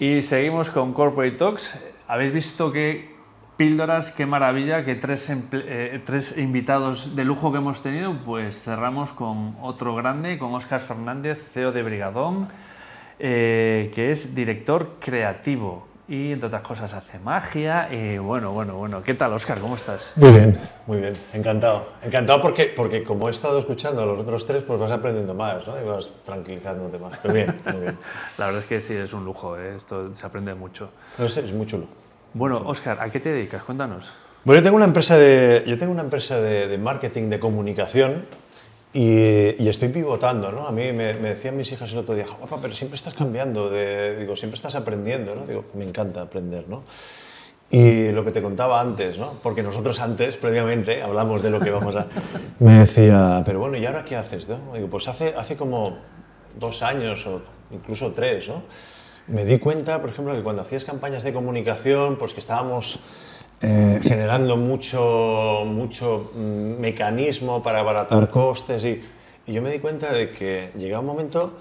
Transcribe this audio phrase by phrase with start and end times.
[0.00, 1.78] Y seguimos con Corporate Talks.
[2.08, 3.10] Habéis visto que
[3.58, 8.16] píldoras, qué maravilla, que tres, eh, tres invitados de lujo que hemos tenido.
[8.24, 12.48] Pues cerramos con otro grande, con Óscar Fernández, CEO de Brigadón,
[13.18, 17.88] eh, que es director creativo y entre otras cosas hace magia.
[17.92, 19.00] Y bueno, bueno, bueno.
[19.00, 19.60] ¿Qué tal, Oscar?
[19.60, 20.12] ¿Cómo estás?
[20.16, 21.12] Muy bien, muy bien.
[21.32, 21.86] Encantado.
[22.02, 25.68] Encantado porque, porque como he estado escuchando a los otros tres, pues vas aprendiendo más,
[25.68, 25.80] ¿no?
[25.80, 27.16] Y vas tranquilizándote más.
[27.22, 27.96] Pero bien, muy bien.
[28.38, 29.56] La verdad es que sí, es un lujo.
[29.56, 29.76] ¿eh?
[29.76, 30.90] Esto se aprende mucho.
[31.16, 31.86] es, es muy chulo.
[32.34, 33.62] Bueno, Oscar, ¿a qué te dedicas?
[33.62, 34.12] Cuéntanos.
[34.42, 38.24] Bueno, yo tengo una empresa de, yo tengo una empresa de, de marketing, de comunicación,
[38.92, 40.66] y, estoy pivotando, ¿no?
[40.66, 44.16] A mí me, decían mis hijas el otro día, papá, pero siempre estás cambiando, de,
[44.16, 45.46] digo, siempre estás aprendiendo, ¿no?
[45.46, 46.82] Digo, me encanta aprender, ¿no?
[47.70, 49.34] Y lo que te contaba antes, ¿no?
[49.44, 52.06] Porque nosotros antes, previamente, hablamos de lo que vamos a...
[52.58, 54.74] me decía, pero bueno, ¿y ahora qué haces, no?
[54.74, 55.98] Digo, pues hace, hace como
[56.58, 58.62] dos años o incluso tres, ¿no?
[59.28, 62.98] Me di cuenta, por ejemplo, que cuando hacías campañas de comunicación, pues que estábamos
[63.62, 69.02] eh, generando mucho, mucho mm, mecanismo para abaratar costes y,
[69.46, 71.58] y yo me di cuenta de que llegaba un momento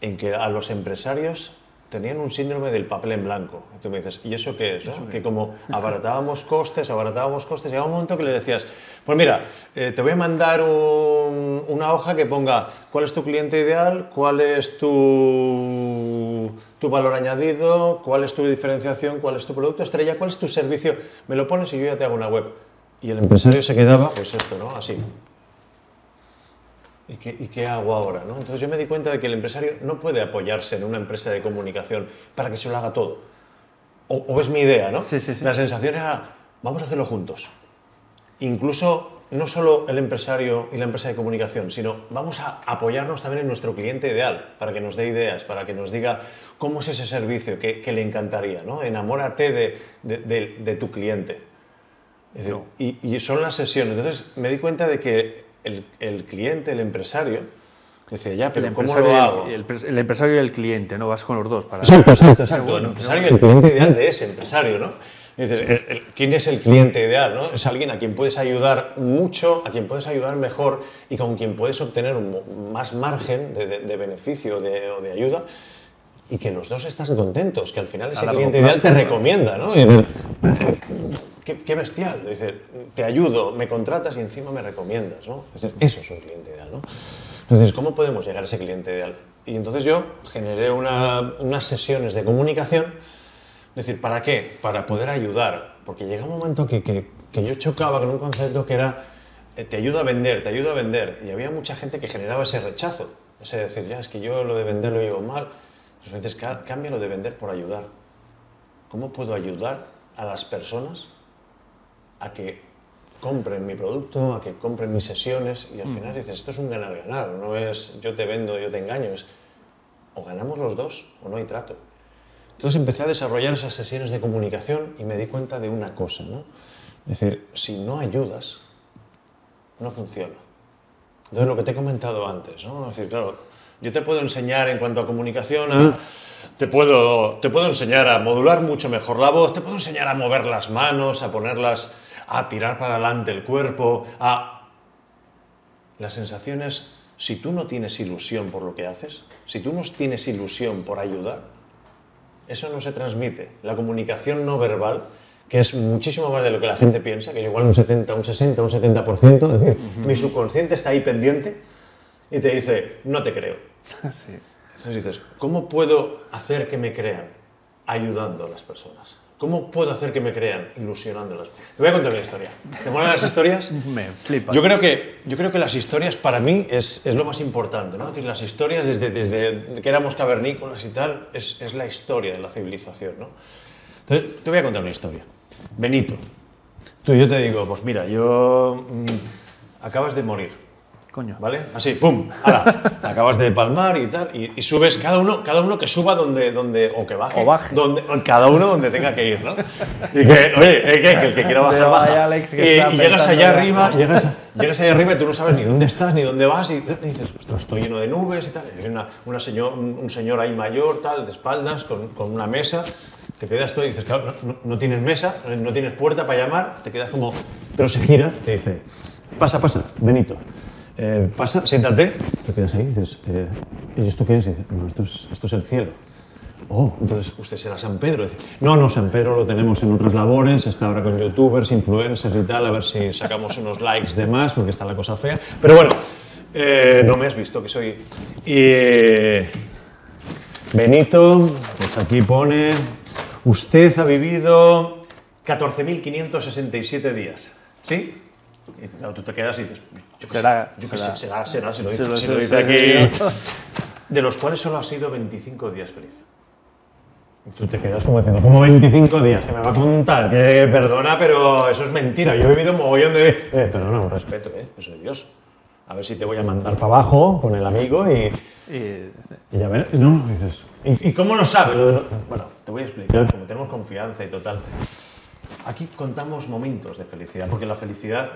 [0.00, 1.52] en que a los empresarios
[1.88, 3.62] tenían un síndrome del papel en blanco.
[3.76, 4.84] Y tú me dices, ¿y eso qué es?
[5.10, 8.66] Que como abaratábamos costes, abaratábamos costes, llegaba un momento que le decías,
[9.04, 9.42] pues mira,
[9.74, 14.40] eh, te voy a mandar una hoja que ponga cuál es tu cliente ideal, cuál
[14.40, 14.86] es tu,
[16.78, 20.48] tu valor añadido, cuál es tu diferenciación, cuál es tu producto estrella, cuál es tu
[20.48, 20.96] servicio.
[21.26, 22.52] Me lo pones y yo ya te hago una web.
[23.00, 24.70] Y el empresario se quedaba, pues esto, ¿no?
[24.70, 24.96] Así.
[27.08, 28.24] ¿Y qué, hago ahora?
[28.24, 28.34] ¿no?
[28.34, 31.30] Entonces yo me di cuenta de que el empresario no puede apoyarse en una empresa
[31.30, 33.18] de comunicación para que se lo haga todo.
[34.08, 35.00] O, es mi idea, ¿no?
[35.00, 35.44] Sí, sí, sí.
[35.44, 37.50] La sensación era, vamos a hacerlo juntos.
[38.40, 43.42] Incluso no solo el empresario y la empresa de comunicación, sino vamos a apoyarnos también
[43.42, 46.20] en nuestro cliente ideal, para que nos dé ideas, para que nos diga
[46.58, 48.82] cómo es ese servicio que, le encantaría, ¿no?
[48.82, 51.40] Enamórate de, de, tu cliente.
[52.78, 53.96] y, y son las sesiones.
[53.98, 57.40] Entonces me di cuenta de que el, cliente, el empresario,
[58.10, 59.46] decía, ya, pero ¿cómo lo hago?
[59.46, 61.08] El, empresario y el cliente, ¿no?
[61.08, 61.82] Vas con los dos para...
[61.82, 64.92] Exacto, exacto, El empresario y el cliente ideal de ese empresario, ¿no?
[65.36, 65.82] dices,
[66.16, 67.32] ¿quién es el cliente ideal?
[67.32, 67.52] ¿no?
[67.52, 71.54] Es alguien a quien puedes ayudar mucho, a quien puedes ayudar mejor y con quien
[71.54, 72.16] puedes obtener
[72.72, 75.44] más margen de, beneficio o de ayuda
[76.30, 79.72] y que los dos están contentos, que al final ese cliente ideal te recomienda, ¿no?
[81.44, 82.56] qué, bestial, dice,
[82.94, 85.44] te ayudo, me contratas y encima me recomiendas, ¿no?
[85.54, 86.82] Eso es un cliente ideal, ¿no?
[87.50, 89.16] Entonces, ¿cómo podemos llegar a ese cliente ideal?
[89.46, 92.94] Y entonces yo generé unas sesiones de comunicación,
[93.74, 94.58] es decir, ¿para qué?
[94.60, 98.66] Para poder ayudar, porque llega un momento que, que, que yo chocaba con un concepto
[98.66, 99.06] que era,
[99.56, 102.42] eh, te ayuda a vender, te ayuda a vender, y había mucha gente que generaba
[102.42, 103.08] ese rechazo,
[103.40, 105.48] ese decir, ya, es que yo lo de vender lo llevo mal,
[106.12, 107.84] veces cambia lo de vender por ayudar.
[108.88, 109.86] ¿Cómo puedo ayudar
[110.16, 111.08] a las personas
[112.20, 112.62] a que
[113.20, 115.68] compren mi producto, a que compren mis sesiones?
[115.74, 118.78] Y al final dices, esto es un ganar-ganar, no es yo te vendo, yo te
[118.78, 119.26] engaño, es
[120.14, 121.76] o ganamos los dos o no hay trato.
[122.52, 126.24] Entonces empecé a desarrollar esas sesiones de comunicación y me di cuenta de una cosa,
[126.24, 126.44] ¿no?
[127.08, 128.60] Es decir, si no ayudas,
[129.78, 130.34] no funciona.
[131.24, 132.88] Entonces lo que te he comentado antes, ¿no?
[132.88, 133.36] Es decir, claro,
[133.80, 135.94] yo te puedo enseñar en cuanto a comunicación,
[136.56, 140.14] te, puedo, te puedo enseñar a modular mucho mejor la voz, te puedo enseñar a
[140.14, 141.90] mover las manos, a ponerlas,
[142.28, 144.54] a tirar para adelante el cuerpo, a...
[145.98, 150.28] Las sensaciones, si tú no tienes ilusión por lo que haces, si tú no tienes
[150.28, 151.42] ilusión por ayudar,
[152.46, 153.50] eso no se transmite.
[153.64, 155.08] La comunicación no verbal,
[155.48, 158.14] que es muchísimo más de lo que la gente piensa, que es igual un 70,
[158.14, 161.60] un 60, un 70%, es decir, mi subconsciente está ahí pendiente
[162.30, 163.56] y te dice, no te creo.
[164.02, 167.30] Entonces dices, ¿cómo puedo hacer que me crean?
[167.86, 169.16] Ayudando a las personas.
[169.38, 170.70] ¿Cómo puedo hacer que me crean?
[170.76, 171.48] Ilusionándolas.
[171.48, 172.50] Te voy a contar una historia.
[172.82, 173.70] ¿Te molan las historias?
[173.86, 174.52] me flipa.
[174.52, 177.96] Yo creo que, yo creo que las historias para mí es, es lo más importante.
[177.96, 178.08] ¿no?
[178.08, 182.32] Es decir, las historias desde, desde que éramos cavernícolas y tal, es, es, la historia
[182.32, 183.14] de la civilización.
[183.18, 183.28] ¿no?
[184.00, 185.24] Entonces, te voy a contar una historia.
[185.76, 186.14] Benito.
[187.04, 188.84] Tú, yo te digo, pues mira, yo...
[188.90, 189.06] Mm,
[189.82, 190.67] acabas de morir
[191.38, 191.62] ¿Vale?
[191.74, 192.28] Así, pum,
[193.02, 196.92] acabas de palmar y tal, y, subes cada uno, cada uno que suba donde, donde
[196.94, 197.74] o que baje, o baje.
[197.74, 199.52] Donde, cada uno donde tenga que ir, ¿no?
[200.12, 202.36] Y que, oye, eh, que, el que quiera bajar, baja.
[202.36, 206.14] y, llegas allá arriba, llegas, llegas, allá arriba y tú no sabes ni dónde estás,
[206.14, 208.64] ni dónde vas, y, dices, ostras, estoy lleno de nubes y tal.
[208.80, 212.84] Y una, una señor, un, señor ahí mayor, tal, de espaldas, con, con una mesa,
[213.38, 216.76] te quedas tú y dices, claro, no, no, tienes mesa, no tienes puerta para llamar,
[216.82, 217.32] te quedas como...
[217.76, 218.80] Pero se gira, te dice,
[219.38, 220.36] pasa, pasa, Benito.
[221.00, 222.12] Eh, pasa, siéntate,
[222.44, 223.46] te quedas ahí y dices, eh,
[223.96, 224.46] ¿y esto qué es?
[224.46, 225.92] Y dices, esto es, esto es el cielo.
[226.68, 228.26] Oh, entonces usted será San Pedro.
[228.60, 232.42] No, no, San Pedro lo tenemos en otras labores, está ahora con youtubers, influencers y
[232.42, 235.38] tal, a ver si sacamos unos likes de más, porque está la cosa fea.
[235.62, 235.90] Pero bueno,
[236.52, 237.94] eh, no me has visto que soy...
[240.72, 242.72] Benito, pues aquí pone,
[243.44, 245.02] usted ha vivido
[245.46, 248.20] 14.567 días, ¿sí?
[248.82, 249.80] Y claro, tú te quedas y dices,
[250.20, 251.16] yo Será, sé, yo qué será.
[251.16, 253.24] sé, será, será, se lo Se dice, lo- se se lo dice aquí.
[254.08, 256.24] De los cuales solo ha sido 25 días feliz.
[257.46, 259.44] Y tú te quedas como diciendo, ¿cómo 25 días?
[259.44, 262.34] Que me va a contar, que perdona, pero eso es mentira.
[262.36, 263.28] Yo he vivido un mogollón de...
[263.28, 264.66] Eh, perdona, un respeto, ¿eh?
[264.76, 265.26] Eso de Dios.
[265.86, 268.30] A ver si te voy a mandar para abajo con el amigo y...
[268.72, 269.10] Y-
[269.52, 271.76] Y ya ver, no, dices, ¿y, y cómo lo sabes?
[272.28, 274.60] Bueno, te voy a explicar, como tenemos confianza y total.
[275.66, 278.28] Aquí contamos momentos de felicidad, porque la felicidad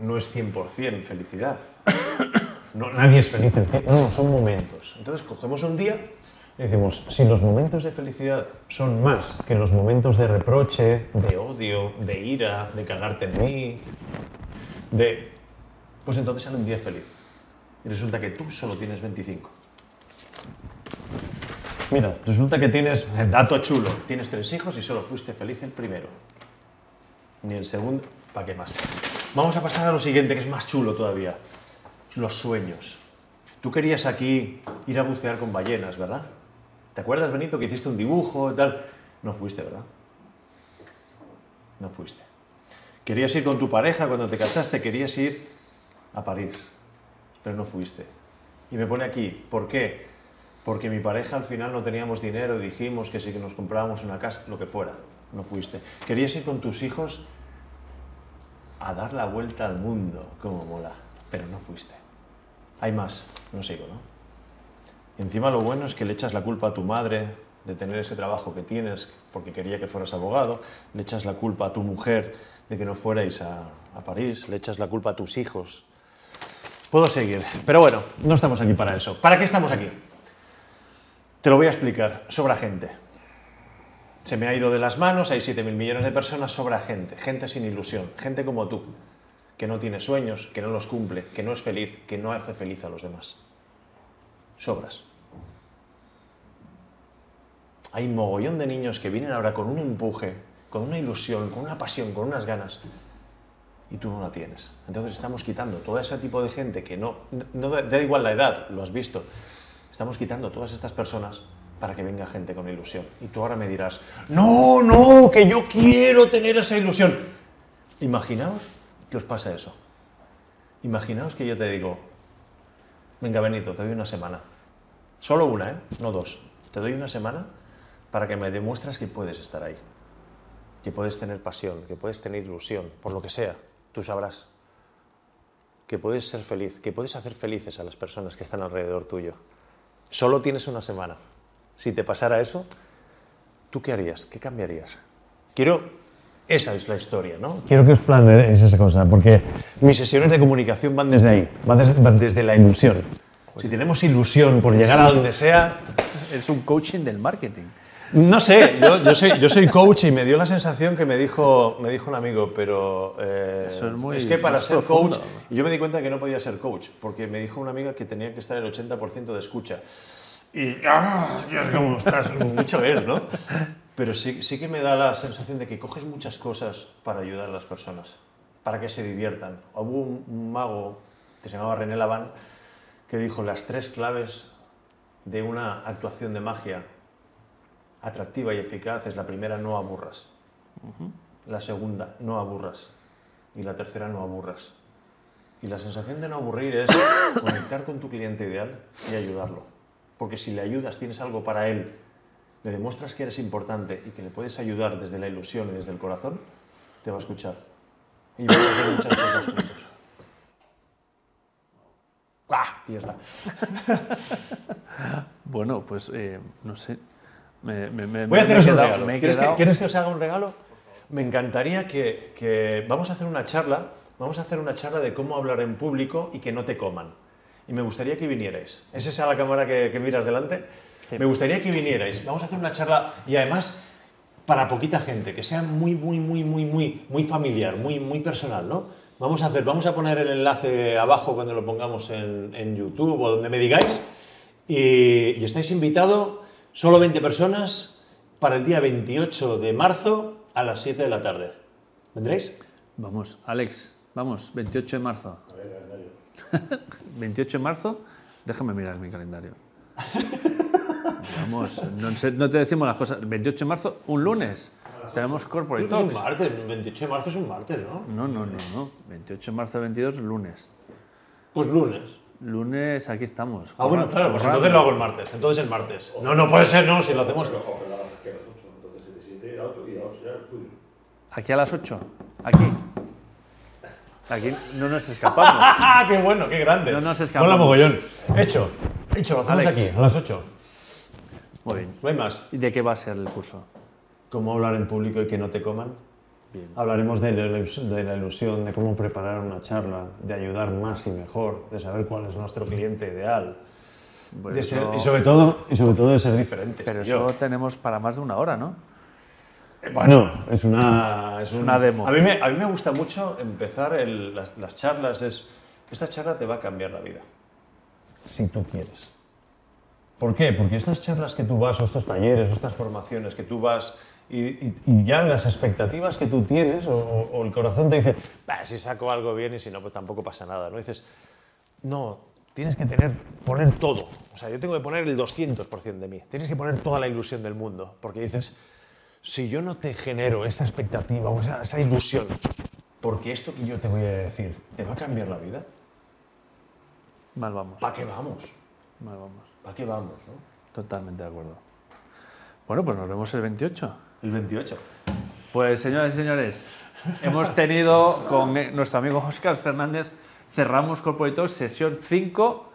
[0.00, 1.58] no es 100% felicidad.
[2.72, 4.94] No, nadie es feliz en 100%, no, son momentos.
[4.96, 5.96] Entonces cogemos un día
[6.56, 11.36] y decimos, si los momentos de felicidad son más que los momentos de reproche, de
[11.36, 13.80] odio, de ira, de cagarte en mí,
[14.92, 15.32] de...
[16.04, 17.12] Pues entonces sale un día feliz.
[17.84, 19.50] Y resulta que tú solo tienes 25.
[21.90, 25.70] Mira, resulta que tienes, eh, dato chulo, tienes tres hijos y solo fuiste feliz el
[25.70, 26.06] primero.
[27.42, 28.72] Ni el segundo, ¿para qué más?
[29.32, 31.38] Vamos a pasar a lo siguiente, que es más chulo todavía.
[32.16, 32.98] Los sueños.
[33.60, 36.26] Tú querías aquí ir a bucear con ballenas, ¿verdad?
[36.94, 38.84] ¿Te acuerdas, Benito, que hiciste un dibujo y tal?
[39.22, 39.82] No fuiste, ¿verdad?
[41.78, 42.22] No fuiste.
[43.04, 45.48] Querías ir con tu pareja cuando te casaste, querías ir
[46.12, 46.58] a París,
[47.44, 48.04] pero no fuiste.
[48.72, 50.06] Y me pone aquí, ¿por qué?
[50.64, 54.18] Porque mi pareja al final no teníamos dinero dijimos que sí que nos comprábamos una
[54.18, 54.96] casa, lo que fuera.
[55.32, 55.80] No fuiste.
[56.04, 57.22] Querías ir con tus hijos
[58.80, 60.92] a dar la vuelta al mundo, como mola,
[61.30, 61.94] pero no fuiste.
[62.80, 64.10] Hay más, no sigo, ¿no?
[65.22, 67.28] Encima lo bueno es que le echas la culpa a tu madre
[67.66, 70.62] de tener ese trabajo que tienes porque quería que fueras abogado,
[70.94, 72.34] le echas la culpa a tu mujer
[72.70, 75.84] de que no fuerais a, a París, le echas la culpa a tus hijos.
[76.90, 79.20] Puedo seguir, pero bueno, no estamos aquí para eso.
[79.20, 79.88] ¿Para qué estamos aquí?
[81.42, 82.24] Te lo voy a explicar.
[82.28, 82.90] Sobra gente.
[84.24, 87.16] Se me ha ido de las manos, hay 7.000 millones de personas, sobra gente.
[87.16, 88.82] Gente sin ilusión, gente como tú,
[89.56, 92.54] que no tiene sueños, que no los cumple, que no es feliz, que no hace
[92.54, 93.38] feliz a los demás.
[94.56, 95.04] Sobras.
[97.92, 100.34] Hay mogollón de niños que vienen ahora con un empuje,
[100.68, 102.80] con una ilusión, con una pasión, con unas ganas,
[103.90, 104.72] y tú no la tienes.
[104.86, 107.16] Entonces estamos quitando todo ese tipo de gente que no,
[107.52, 109.24] no da, igual la edad, lo has visto,
[109.90, 111.44] estamos quitando todas estas personas
[111.80, 113.06] para que venga gente con ilusión.
[113.20, 117.18] Y tú ahora me dirás, no, no, que yo quiero tener esa ilusión.
[118.00, 118.62] Imaginaos
[119.10, 119.74] que os pasa eso.
[120.82, 121.98] Imaginaos que yo te digo,
[123.20, 124.40] venga Benito, te doy una semana.
[125.18, 125.76] Solo una, ¿eh?
[126.00, 126.38] No dos.
[126.70, 127.46] Te doy una semana
[128.10, 129.76] para que me demuestres que puedes estar ahí.
[130.82, 133.56] Que puedes tener pasión, que puedes tener ilusión, por lo que sea.
[133.92, 134.46] Tú sabrás.
[135.86, 139.34] Que puedes ser feliz, que puedes hacer felices a las personas que están alrededor tuyo.
[140.08, 141.16] Solo tienes una semana.
[141.80, 142.62] Si te pasara eso,
[143.70, 144.26] ¿tú qué harías?
[144.26, 144.98] ¿Qué cambiarías?
[145.54, 145.98] Quiero...
[146.46, 147.62] Esa es la historia, ¿no?
[147.66, 149.40] Quiero que os planteéis esa cosa, porque
[149.80, 153.00] mis sesiones de comunicación van desde ahí, van desde, van desde la ilusión.
[153.56, 155.76] Si tenemos ilusión por llegar a donde sea,
[156.34, 157.62] Es un coaching del marketing.
[158.14, 161.16] no sé, yo, yo soy, yo soy coach y me dio la sensación que me
[161.16, 165.16] dijo, me dijo un amigo, pero eh, Eso es muy- que para ser profundo.
[165.18, 167.70] coach, y yo me di cuenta que no podía ser coach, porque me dijo una
[167.70, 169.78] amiga que tenía que estar el 80% de escucha.
[170.52, 171.44] Y, ¡ah!
[171.48, 173.22] Dios, cómo estás, mucho es, ¿no?
[173.94, 177.48] Pero sí, sí que me da la sensación de que coges muchas cosas para ayudar
[177.48, 178.18] a las personas,
[178.62, 179.60] para que se diviertan.
[179.74, 181.00] Hubo un, un mago
[181.42, 182.32] que se llamaba René Laván
[183.08, 184.52] que dijo las tres claves
[185.24, 186.84] de una actuación de magia
[188.02, 190.28] atractiva y eficaz es la primera, no aburras.
[191.46, 192.90] La segunda, no aburras.
[193.54, 194.72] Y la tercera, no aburras.
[195.62, 196.90] Y la sensación de no aburrir es
[197.40, 198.80] conectar con tu cliente ideal
[199.10, 199.64] y ayudarlo.
[200.20, 201.94] Porque si le ayudas, tienes algo para él,
[202.62, 205.92] le demuestras que eres importante y que le puedes ayudar desde la ilusión y desde
[205.92, 206.38] el corazón,
[207.02, 207.54] te va a escuchar.
[208.36, 209.86] Y vais a hacer muchas cosas juntos.
[212.50, 212.82] ¡Ah!
[212.86, 213.16] Y ya está.
[215.44, 216.96] Bueno, pues eh, no sé.
[217.62, 219.06] Me, me- me- Voy a haceros un regalo.
[219.06, 220.54] ¿Quieres que, quieres que os haga un regalo?
[221.08, 223.86] Me encantaría que, que- Vamos a hacer una charla.
[224.18, 227.08] Vamos a hacer una charla de cómo hablar en público y que no te coman.
[227.70, 228.82] Y me gustaría que vinierais.
[228.92, 230.64] ¿Es esa la cámara que, que miras delante?
[231.16, 232.24] Me gustaría que vinierais.
[232.24, 233.80] Vamos a hacer una charla y además
[234.44, 238.68] para poquita gente, que sea muy, muy, muy, muy, muy, muy familiar, muy, muy personal,
[238.68, 238.88] ¿no?
[239.20, 243.20] Vamos a hacer, vamos a poner el enlace abajo cuando lo pongamos en, en YouTube
[243.20, 244.02] o donde me digáis.
[244.66, 246.40] Y, y estáis invitados
[246.72, 248.04] Solo 20 personas
[248.38, 251.52] para el día 28 de marzo a las 7 de la tarde.
[252.14, 252.56] ¿Vendréis?
[252.96, 255.38] Vamos, Alex, vamos, 28 de marzo.
[257.18, 258.00] 28 de marzo,
[258.44, 259.52] déjame mirar mi calendario.
[261.42, 263.28] Vamos, no, no te decimos las cosas.
[263.28, 264.72] 28 de marzo, un lunes.
[265.14, 266.14] Tenemos Corporate Es un Talks.
[266.14, 268.04] martes, el 28 de marzo es un martes, ¿no?
[268.14, 268.90] No, no, no, no.
[269.08, 270.68] 28 de marzo, 22, lunes.
[271.52, 272.20] Pues lunes.
[272.40, 273.74] Lunes, aquí estamos.
[273.76, 275.34] Ah, bueno, claro, pues entonces lo hago el martes.
[275.34, 276.14] Entonces el martes.
[276.22, 277.48] No, no puede ser, no, si lo hacemos.
[277.48, 279.98] Ojo, pero a las, que a las 8, entonces 7, 7 y a 8 y
[279.98, 280.68] a 8 ya el tuyo.
[281.32, 282.00] Aquí a las 8.
[282.44, 282.64] Aquí.
[284.30, 285.50] Aquí no nos escapamos.
[285.54, 286.92] ¡Ah, qué bueno, qué grande!
[286.92, 287.48] No nos escapamos.
[287.48, 287.98] Mola mogollón.
[288.36, 288.70] Hecho,
[289.16, 289.68] hecho, lo hacemos Alex.
[289.70, 290.42] aquí, a las 8.
[291.64, 291.94] Muy bien.
[292.02, 292.42] No hay más.
[292.52, 293.64] ¿Y de qué va a ser el curso?
[294.30, 295.92] ¿Cómo hablar en público y que no te coman?
[296.52, 296.68] Bien.
[296.76, 301.06] Hablaremos de la, ilus- de la ilusión, de cómo preparar una charla, de ayudar más
[301.06, 303.56] y mejor, de saber cuál es nuestro cliente ideal.
[304.42, 306.84] Pues de ser- eso- y, sobre todo, y sobre todo de ser diferentes.
[306.84, 307.26] Pero tío.
[307.26, 308.74] eso tenemos para más de una hora, ¿no?
[309.94, 312.06] Bueno, es una, es un- una demo.
[312.06, 315.22] A mí me, a mí me gusta mucho empezar el- las, las charlas.
[315.22, 315.50] Es,
[315.90, 317.20] esta charla te va a cambiar la vida.
[318.26, 319.10] Si tú quieres.
[320.18, 320.52] ¿Por qué?
[320.52, 323.98] Porque estas charlas que tú vas, o estos talleres, o estas formaciones que tú vas,
[324.28, 326.94] y, y- y ya las expectativas que tú tienes, o,
[327.32, 328.14] o- el corazón te dice,
[328.46, 330.68] "Bah, si saco algo bien y si no, pues tampoco pasa nada.
[330.68, 330.76] ¿no?
[330.76, 331.04] dices,
[331.82, 332.20] no,
[332.52, 333.12] tienes que tener,
[333.46, 334.06] poner todo.
[334.34, 336.20] O sea, yo tengo que poner el 200% de mí.
[336.28, 337.96] Tienes que poner toda la ilusión del mundo.
[338.02, 338.54] Porque dices,
[339.22, 342.26] si yo no te genero esa expectativa o esa, esa ilusión,
[343.00, 345.64] porque esto que yo te voy a decir te va a cambiar la vida,
[347.36, 347.80] Mal vamos.
[347.80, 348.42] ¿para qué vamos?
[349.00, 349.44] Mal vamos.
[349.62, 350.12] ¿Para qué vamos?
[350.26, 350.34] no?
[350.74, 351.56] Totalmente de acuerdo.
[352.66, 353.96] Bueno, pues nos vemos el 28.
[354.22, 354.76] El 28.
[355.52, 356.66] Pues señoras y señores,
[357.22, 360.08] hemos tenido con eh, nuestro amigo Óscar Fernández,
[360.48, 362.69] cerramos Corporate Talks, sesión 5